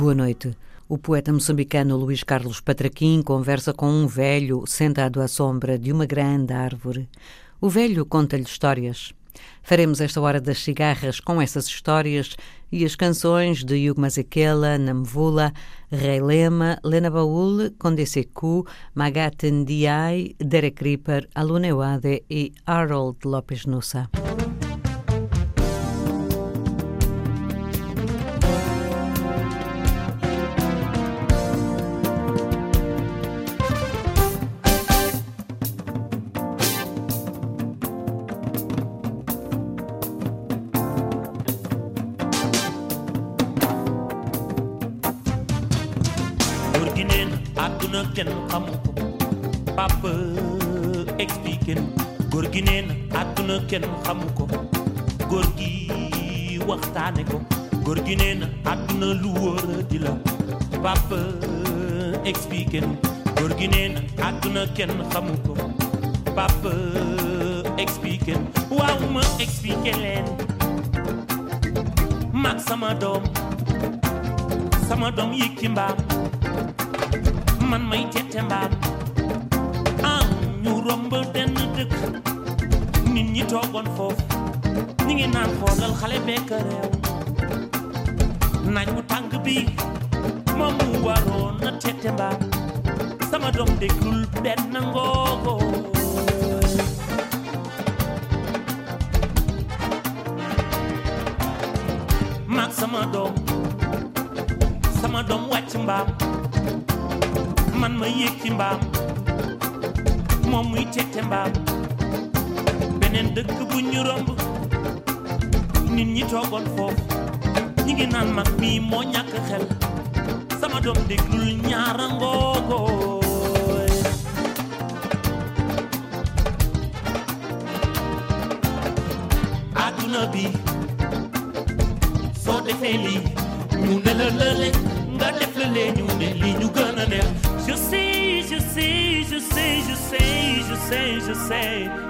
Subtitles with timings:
[0.00, 0.56] Boa noite.
[0.88, 6.06] O poeta moçambicano Luís Carlos Patraquim conversa com um velho sentado à sombra de uma
[6.06, 7.06] grande árvore.
[7.60, 9.12] O velho conta-lhe histórias.
[9.62, 12.34] Faremos esta hora das cigarras com essas histórias
[12.72, 15.52] e as canções de Hugo Mazekela, Namvula,
[15.90, 18.06] Rei Lema, Lena Baul, Conde
[18.94, 24.08] Magat Ndiaye, Derek Ripper, Alunewade e Harold Lopes Nussa.
[52.60, 54.44] Gi nee na àdduna kenn xamu ko.
[55.30, 55.70] Góor gi
[56.68, 57.36] waxtaane ko.
[57.84, 60.12] Góor gi nee na àdduna lu wóor di la.
[60.84, 61.18] Papa
[62.30, 62.80] expliqué
[63.36, 65.52] góor gi nee na àdduna kenn xamu ko.
[66.36, 66.72] Papa
[67.82, 68.34] expliqué
[68.78, 70.26] waaw ma expliqué leen.
[72.42, 73.22] Mag sama doom.
[74.88, 75.96] Sama doom ci mbaam.
[77.70, 78.70] Man may tette mbaam.
[80.12, 80.24] Ah
[80.62, 82.29] ñu romb benn dëkk
[83.14, 84.22] nit ñi toogoon foofu.
[85.06, 86.88] Ñi ngi naan xoolal xale bekk réew.
[88.74, 89.56] Naaj bu tàng bi
[90.58, 92.38] moom mu waroon na tette mbaam
[93.30, 95.54] sama doom déglul benn ngoogo.
[102.46, 103.32] Maag sama doom
[105.00, 106.06] sama doom wàcc mbaam.
[107.80, 108.78] Man ma yéeg ci mbaam
[110.50, 111.50] moom muy tette mbaam
[113.10, 114.28] beneen dëkk bu ñu romb.
[115.94, 117.02] Nit ñi toogoon foofu.
[117.84, 119.64] Ñi ngi naan mag mii moo ñàkk xel.
[120.60, 123.90] Sama doom déglul ñaara ngoogooy
[129.84, 130.44] àdduna bi,
[132.44, 133.20] soo defee lii,
[133.82, 134.68] ñu ne la lële.
[135.16, 137.28] Nga def la lee, ñu ne lii ñu gën a neex.
[137.66, 142.09] Je sais je sais je sais je sais je sais je sais.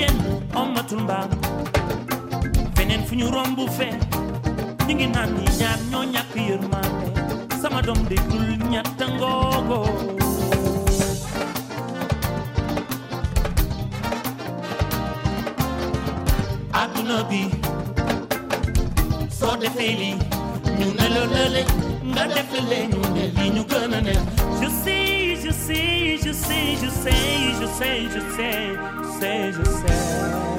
[0.00, 0.18] kenn
[0.60, 1.30] ommatul mbaam
[2.76, 3.94] feneen fu ñu romb fee
[4.86, 5.06] ñu ñi
[5.60, 7.08] ñaar ñoo ñàkk yërmande.
[7.60, 9.78] Sama doom déglul ñatta ngoogo.
[16.82, 17.40] Àdduna bi
[19.38, 20.16] soo defee lii
[20.78, 21.62] ñu ne la lële
[22.12, 24.22] nga def la ñu ne lii ñu gën a neex.
[24.60, 30.49] Je sais je sais je sais je sais je sais je sais seja o céu.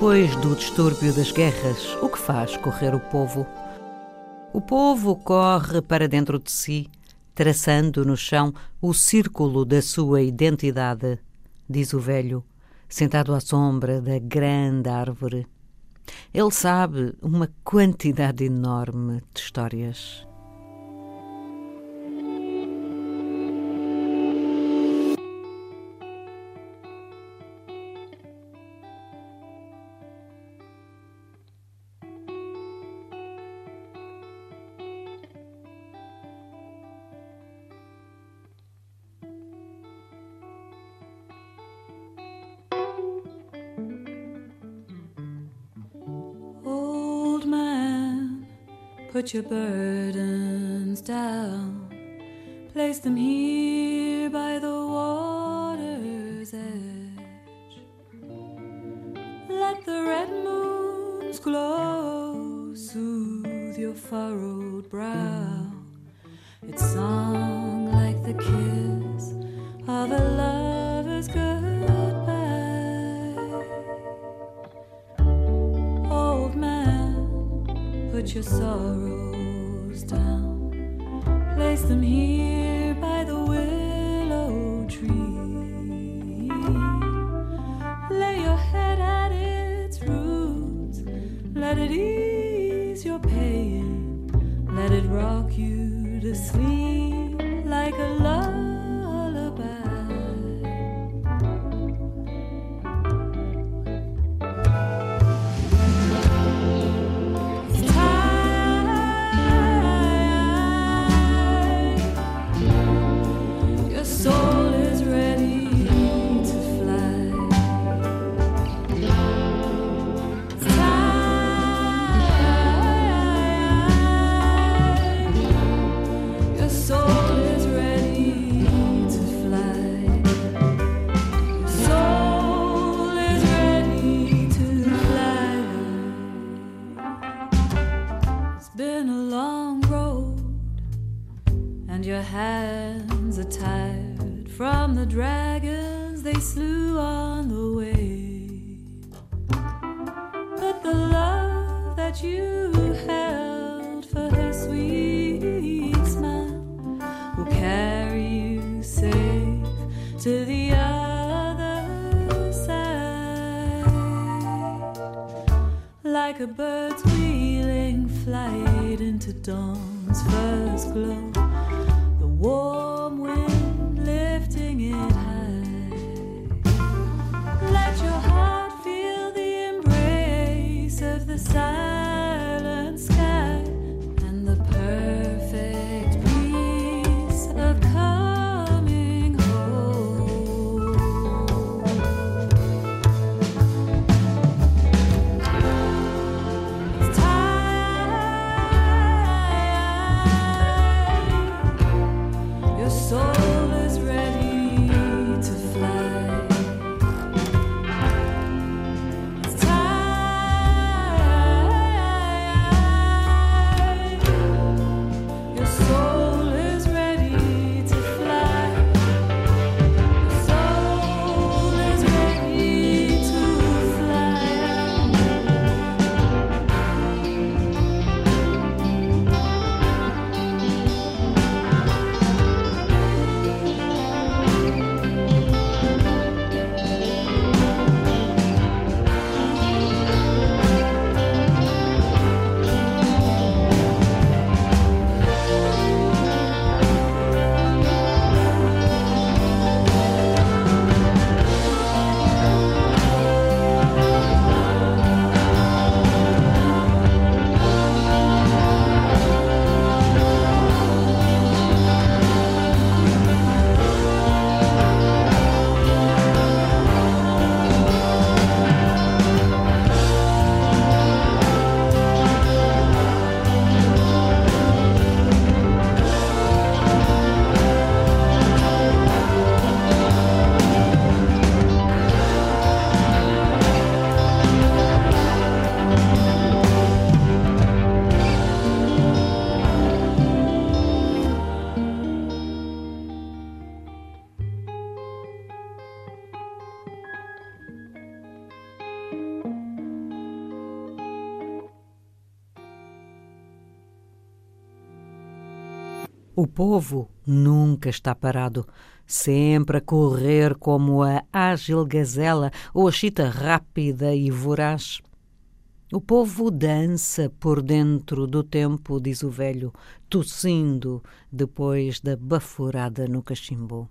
[0.00, 3.46] Depois do distúrbio das guerras, o que faz correr o povo?
[4.50, 6.88] O povo corre para dentro de si,
[7.34, 11.18] traçando no chão o círculo da sua identidade,
[11.68, 12.42] diz o velho,
[12.88, 15.46] sentado à sombra da grande árvore.
[16.32, 20.26] Ele sabe uma quantidade enorme de histórias.
[49.20, 51.92] Put your burdens down,
[52.72, 57.82] place them here by the water's edge.
[59.46, 65.66] Let the red moon's glow soothe your furrowed brow.
[66.66, 69.34] It's song like the kiss
[69.86, 70.59] of a lover's
[78.20, 81.54] put your sorrows down.
[81.56, 86.50] place them here by the willow tree.
[88.10, 91.00] Lay your head at its roots,
[91.54, 94.28] let it ease your pain,
[94.76, 98.69] let it rock you to sleep like a love.
[306.42, 308.66] O povo nunca está parado,
[309.06, 315.02] sempre a correr como a ágil gazela ou a chita rápida e voraz.
[315.92, 319.70] O povo dança por dentro do tempo, diz o velho,
[320.08, 323.90] tossindo depois da baforada no cachimbo.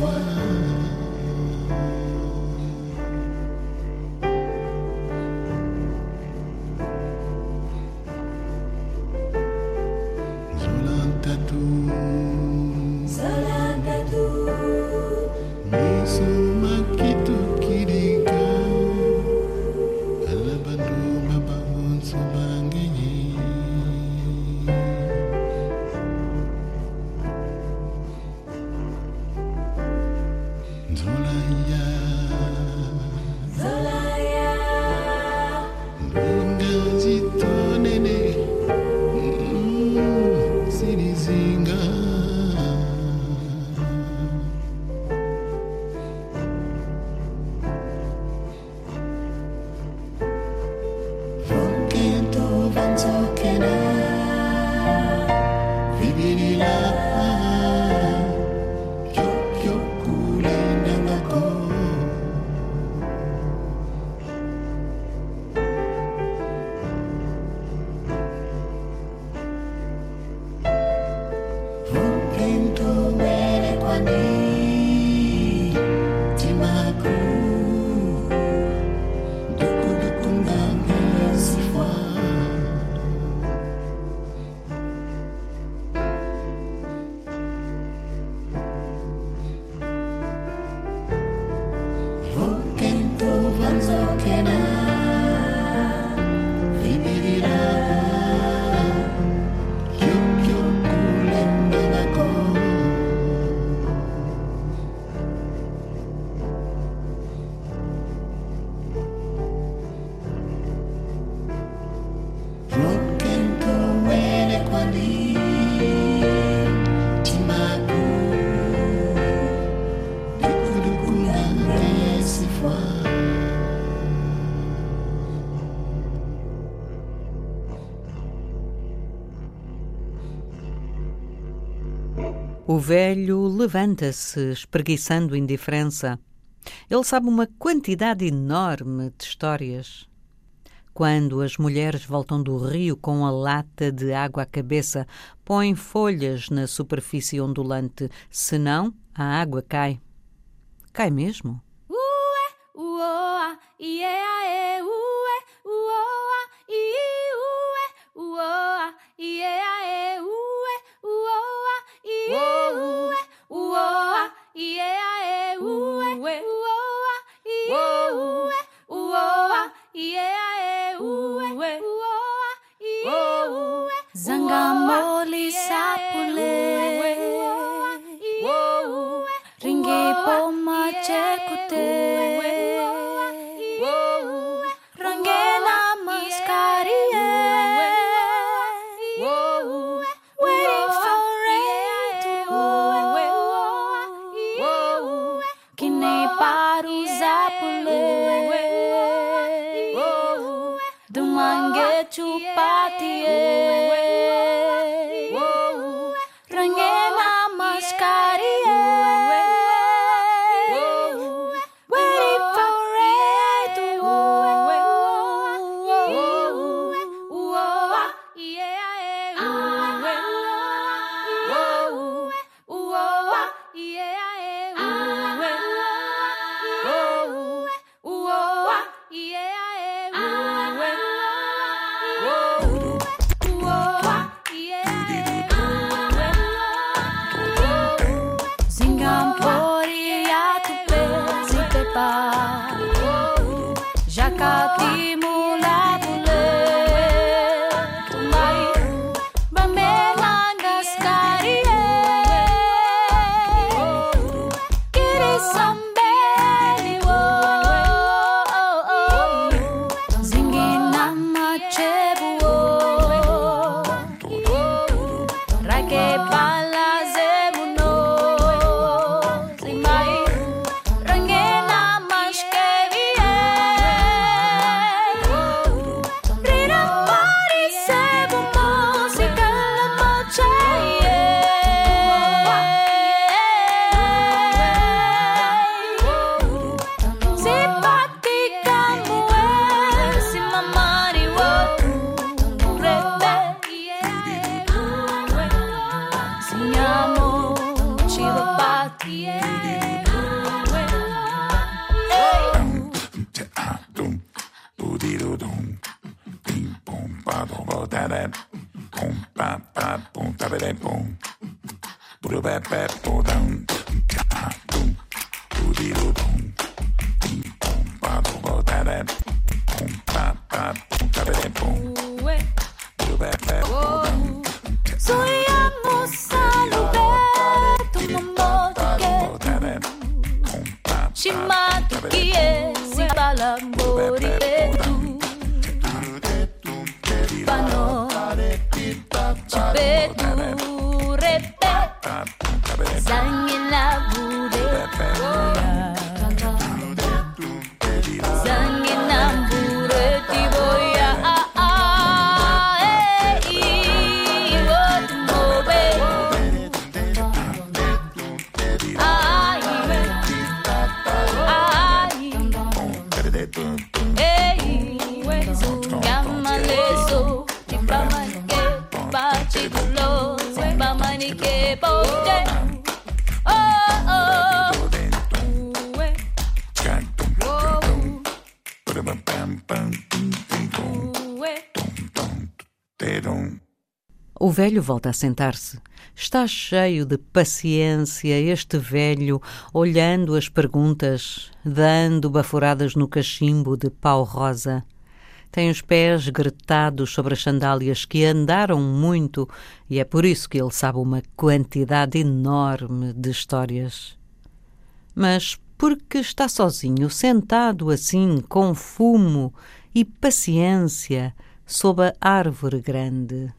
[0.00, 0.33] Wow.
[132.84, 136.20] velho levanta-se, espreguiçando indiferença.
[136.90, 140.06] Ele sabe uma quantidade enorme de histórias.
[140.92, 145.06] Quando as mulheres voltam do rio com a lata de água à cabeça,
[145.46, 149.98] põem folhas na superfície ondulante, senão a água cai.
[150.92, 151.62] Cai mesmo.
[151.88, 154.63] Ué, uoa, iea,
[164.54, 166.28] yeah, ooh, ooh,
[167.44, 168.50] yeah, ooh,
[168.90, 171.40] ooh, yeah, ooh,
[173.06, 176.54] ooh, Zangamoli sapule,
[179.62, 182.43] ringe poma chekute.
[384.54, 385.80] Velho volta a sentar-se.
[386.14, 394.22] Está cheio de paciência este velho, olhando as perguntas, dando baforadas no cachimbo de pau
[394.22, 394.84] rosa.
[395.50, 399.48] Tem os pés gretados sobre as sandálias que andaram muito
[399.90, 404.16] e é por isso que ele sabe uma quantidade enorme de histórias.
[405.16, 409.52] Mas porque está sozinho, sentado assim, com fumo
[409.92, 411.34] e paciência,
[411.66, 413.52] sob a árvore grande.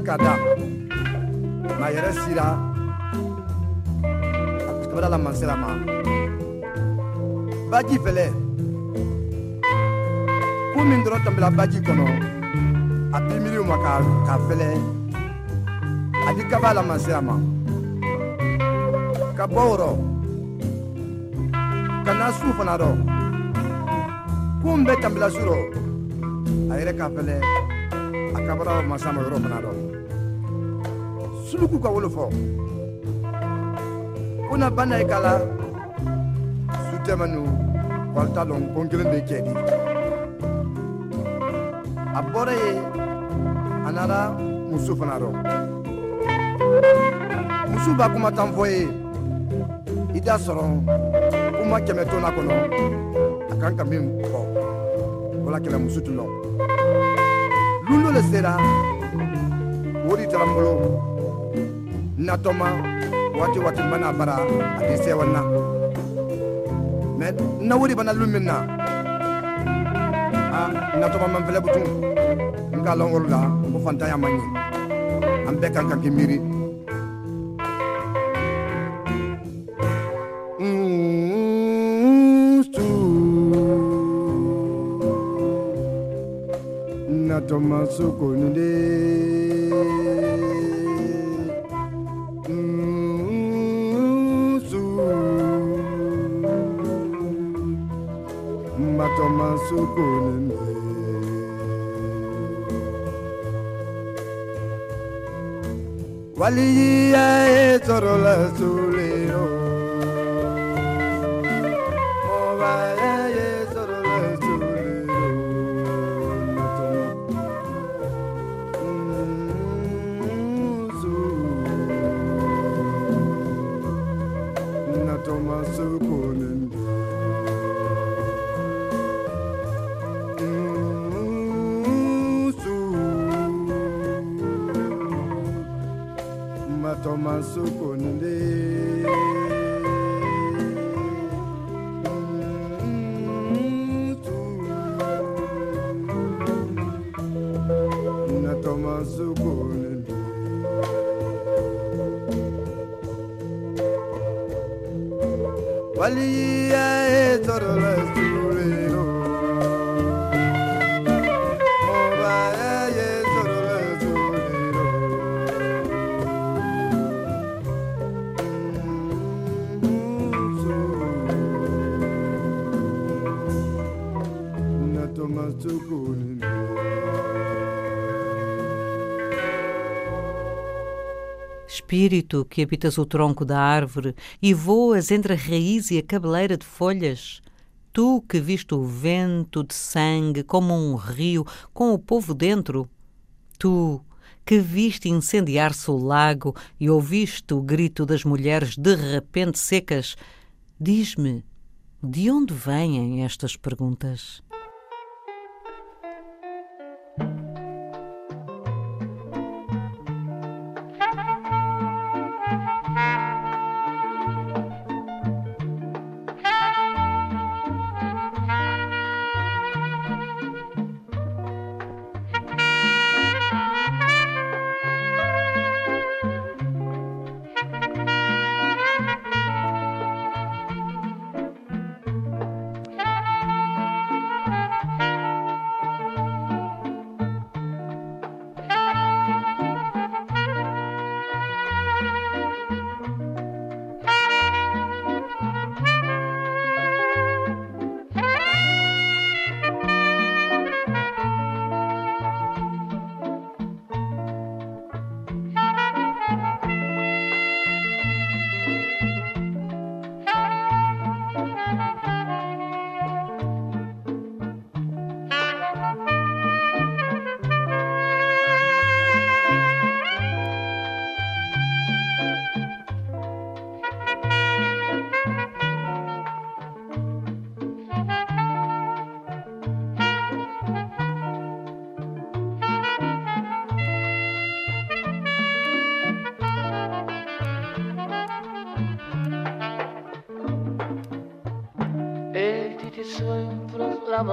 [0.00, 0.32] Ala le kada
[1.78, 2.46] Ma yɛrɛ sira
[5.02, 5.68] a la mansira ma.
[7.70, 8.26] Baji fɛlɛ
[10.72, 12.04] ku min dɔrɔn tɛmɛla baji kɔnɔ
[13.14, 13.92] a bi miiriw ma ka
[14.26, 14.68] ka fɛlɛ
[16.28, 17.34] a di kaba la ma se a ma.
[19.36, 19.90] Ka bɔ o rɔ
[22.04, 22.90] ka na su fana rɔ
[24.62, 25.56] kun bɛ tanbila su rɔ
[26.70, 27.36] a yɛrɛ ka fɛlɛ
[28.36, 29.89] a kabara masa ma yɔrɔ fana rɔ
[31.60, 32.24] suluku ka wolo fɔ
[34.48, 35.32] ko na bana ye kala
[36.88, 37.40] su tɛmɛnu
[38.16, 39.52] walita lɔn ko n kelen de cɛ di
[42.16, 42.70] a bɔra ye
[43.86, 44.18] a nana
[44.72, 45.30] muso fana rɔ
[47.68, 48.80] muso b'a kuma tan fɔ ye
[50.16, 50.64] i da sɔrɔ
[51.60, 52.54] kuma kɛmɛ tona kɔnɔ
[53.52, 54.40] a kan ka min fɔ
[55.44, 56.30] wala kɛlɛ muso tun lɔn
[57.84, 58.56] lundo le sera.
[60.08, 61.09] O de taara n bolo
[62.26, 62.66] natɔma
[63.38, 64.34] waati waati n bana bara
[64.78, 65.40] a tɛ sɛwɛ na
[67.18, 68.56] mɛ bana lu min na
[70.56, 70.68] a ah,
[71.00, 71.86] natɔma man fɛlɛ butun
[72.76, 73.40] n ka lɔn olu la
[73.72, 73.78] ko
[75.74, 76.38] kan ka kɛ miiri
[99.70, 100.56] sokonende
[106.40, 107.78] waliya e
[137.02, 138.80] Thomas Sokonde.
[156.00, 156.59] Wali
[182.50, 186.66] que habitas o tronco da árvore e voas entre a raiz e a cabeleira de
[186.66, 187.40] folhas,
[187.92, 192.90] tu que viste o vento de sangue como um rio com o povo dentro,
[193.58, 194.04] tu
[194.44, 200.16] que viste incendiar-se o lago e ouviste o grito das mulheres de repente secas,
[200.78, 201.44] diz-me,
[202.02, 204.42] de onde vêm estas perguntas?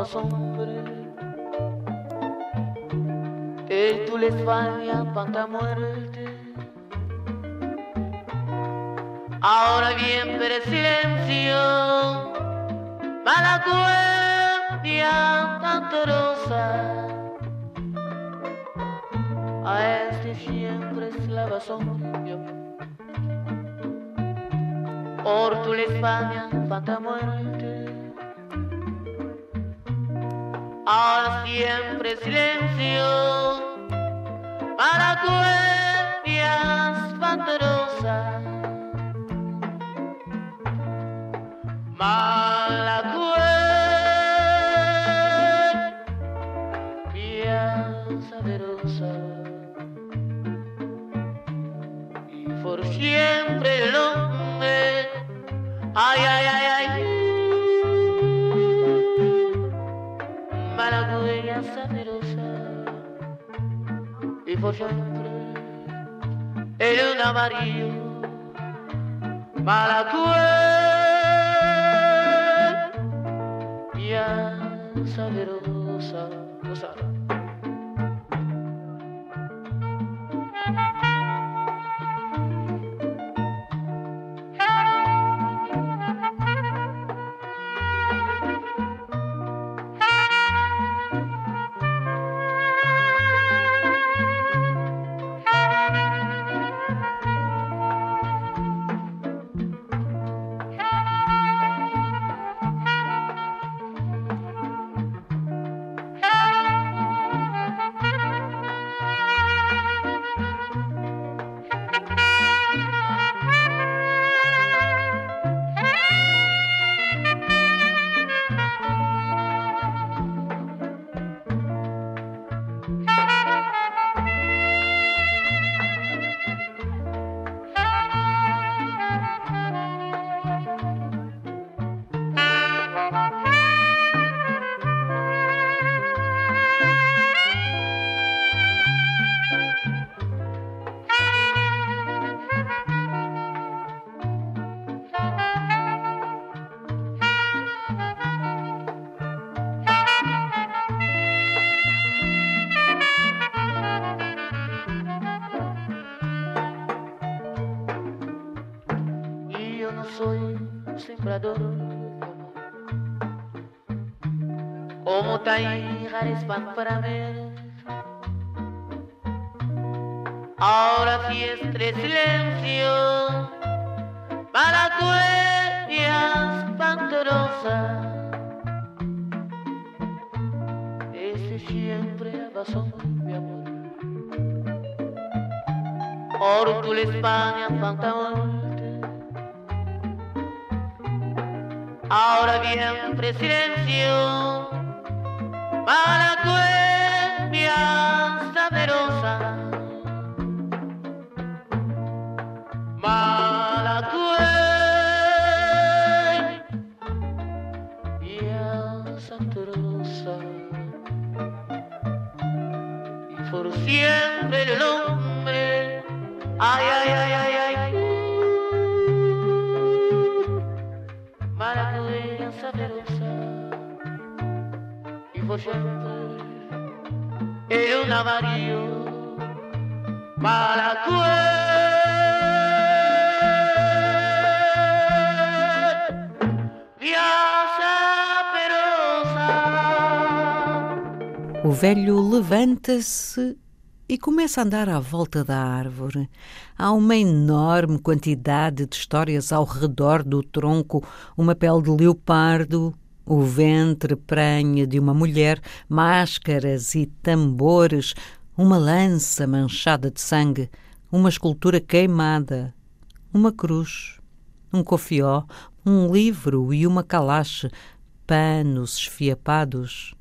[0.08, 0.84] más hombres.
[3.70, 6.28] Y tú les vayas para muerte.
[9.41, 11.66] Ahora bien, pero silencio.
[41.98, 43.02] Mala
[47.02, 47.62] cuerpia
[48.30, 49.12] saberosa.
[52.32, 55.10] Y por siempre el hombre,
[55.96, 57.04] ay, ay, ay, ay.
[60.76, 62.48] Malagueña saberosa
[64.46, 65.32] y por siempre
[66.78, 67.90] el un amarillo
[69.64, 70.77] Malagueña
[75.17, 76.30] Rosa, Rosa,
[76.62, 77.16] Rosa.
[161.32, 161.58] Amor.
[165.04, 167.36] Como Taijares van para ver.
[170.58, 172.90] Ahora fiesta de silencio
[174.52, 178.06] para cuerpias panterosas.
[181.13, 182.88] Ese siempre abrazó
[183.24, 183.63] mi amor.
[186.40, 188.13] Por tu la España falta
[192.30, 194.69] Ahora bien, silencio
[195.86, 197.78] para cuerpia
[198.53, 199.34] saberosa.
[202.97, 203.97] Mala
[208.19, 208.65] cuerpia
[209.25, 210.36] sabrosa.
[213.30, 216.03] Y por siempre el hombre,
[216.59, 217.37] ay, ay, ay.
[225.58, 226.08] Siempre
[227.70, 228.10] el un
[230.38, 231.24] Malacué
[237.78, 239.47] saberosa
[241.64, 243.58] O velho levanta-se
[244.10, 246.30] e começa a andar à volta da árvore.
[246.78, 251.03] Há uma enorme quantidade de histórias ao redor do tronco,
[251.36, 252.93] uma pele de leopardo,
[253.28, 255.59] o ventre prenha de uma mulher,
[255.89, 258.13] máscaras e tambores,
[258.57, 260.69] uma lança manchada de sangue,
[261.11, 262.73] uma escultura queimada,
[263.34, 264.19] uma cruz,
[264.73, 265.43] um cofió,
[265.86, 267.69] um livro e uma calache,
[268.25, 270.15] panos esfiapados,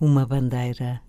[0.00, 1.00] uma bandeira.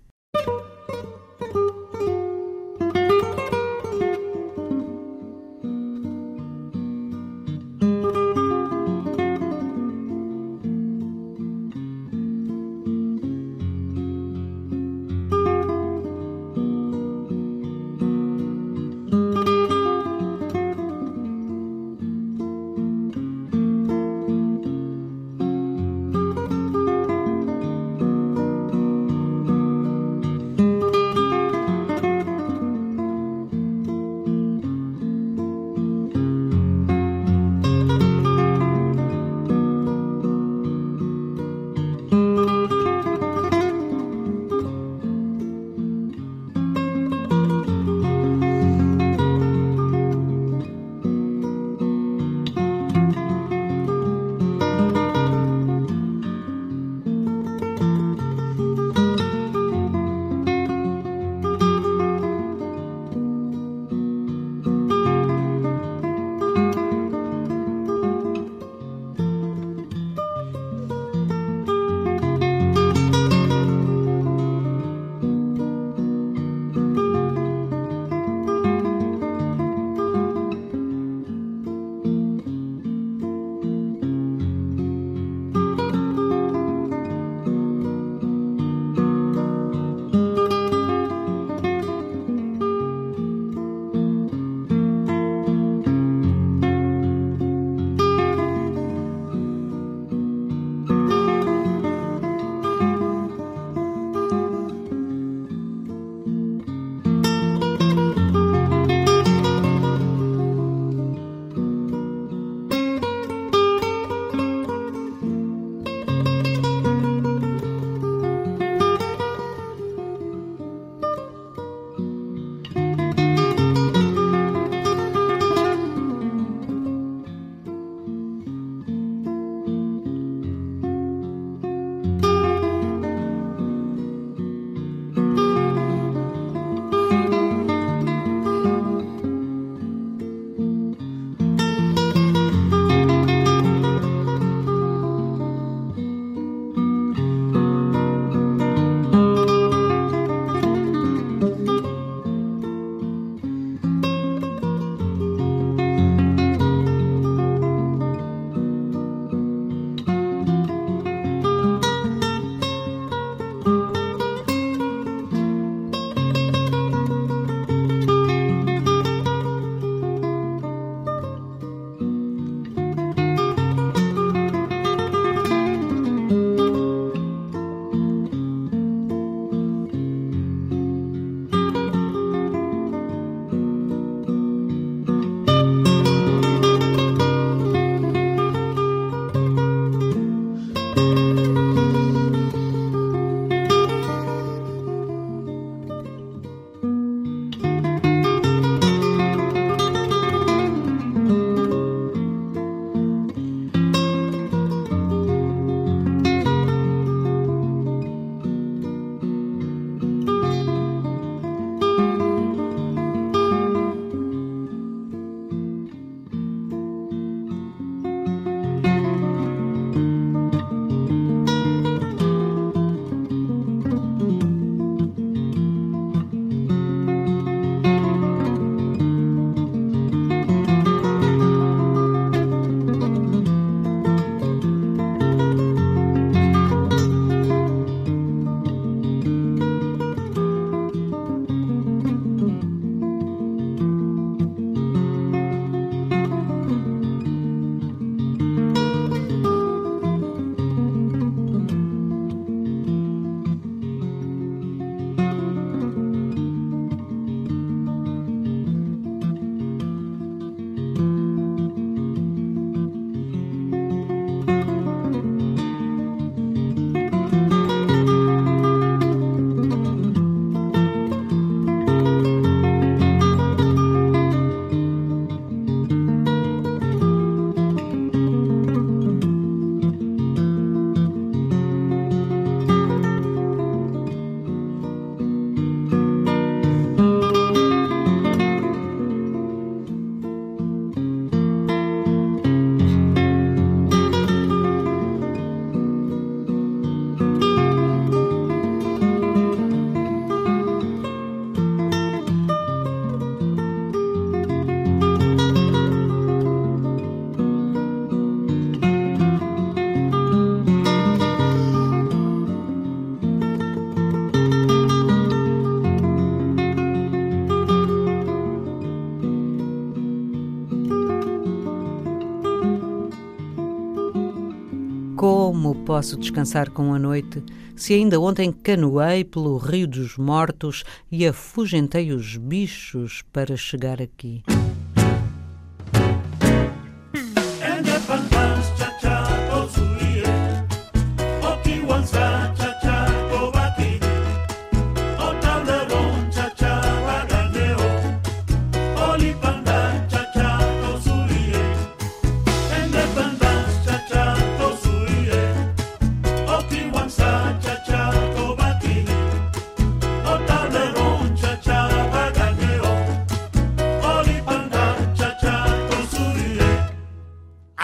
[326.04, 327.42] Posso descansar com a noite
[327.74, 334.42] se ainda ontem canoei pelo Rio dos Mortos e afugentei os bichos para chegar aqui?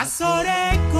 [0.00, 0.99] Azoreko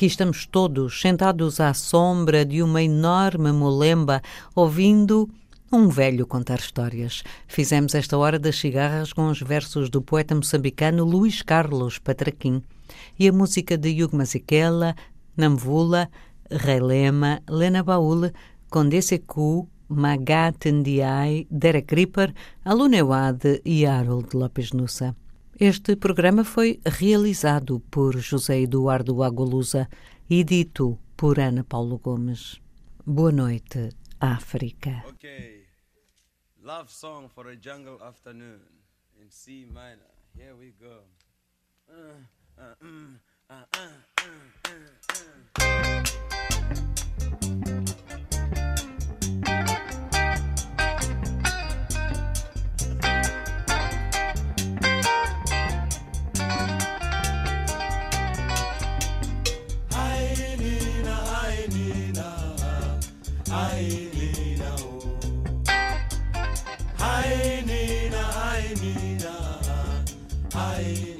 [0.00, 4.22] Aqui estamos todos sentados à sombra de uma enorme molemba,
[4.54, 5.28] ouvindo
[5.70, 7.22] um velho contar histórias.
[7.46, 12.62] Fizemos esta hora das cigarras com os versos do poeta moçambicano Luís Carlos Patraquim
[13.18, 14.96] e a música de Hugo Maziquela,
[15.36, 16.08] Namvula,
[16.50, 18.30] Relema, Lena Baúl,
[18.70, 22.32] Condé Secu, Magat Ndiaye, Derek Ripper,
[22.64, 25.14] Alunewade e Harold Lopes Nussa.
[25.62, 29.90] Este programa foi realizado por José Eduardo Agualusa
[30.26, 32.58] e dito por Ana Paulo Gomes.
[33.04, 35.04] Boa noite, África.
[35.08, 35.66] Okay.
[36.62, 38.62] Love song for a jungle afternoon
[39.20, 40.08] in C minor.
[40.34, 41.02] Here we go.
[41.90, 42.24] Uh,
[42.56, 43.66] uh, mm, uh,
[63.52, 65.18] Ainina, oh.
[67.00, 68.22] Ainina,
[68.52, 69.34] Ainina,
[70.54, 71.19] Ainina.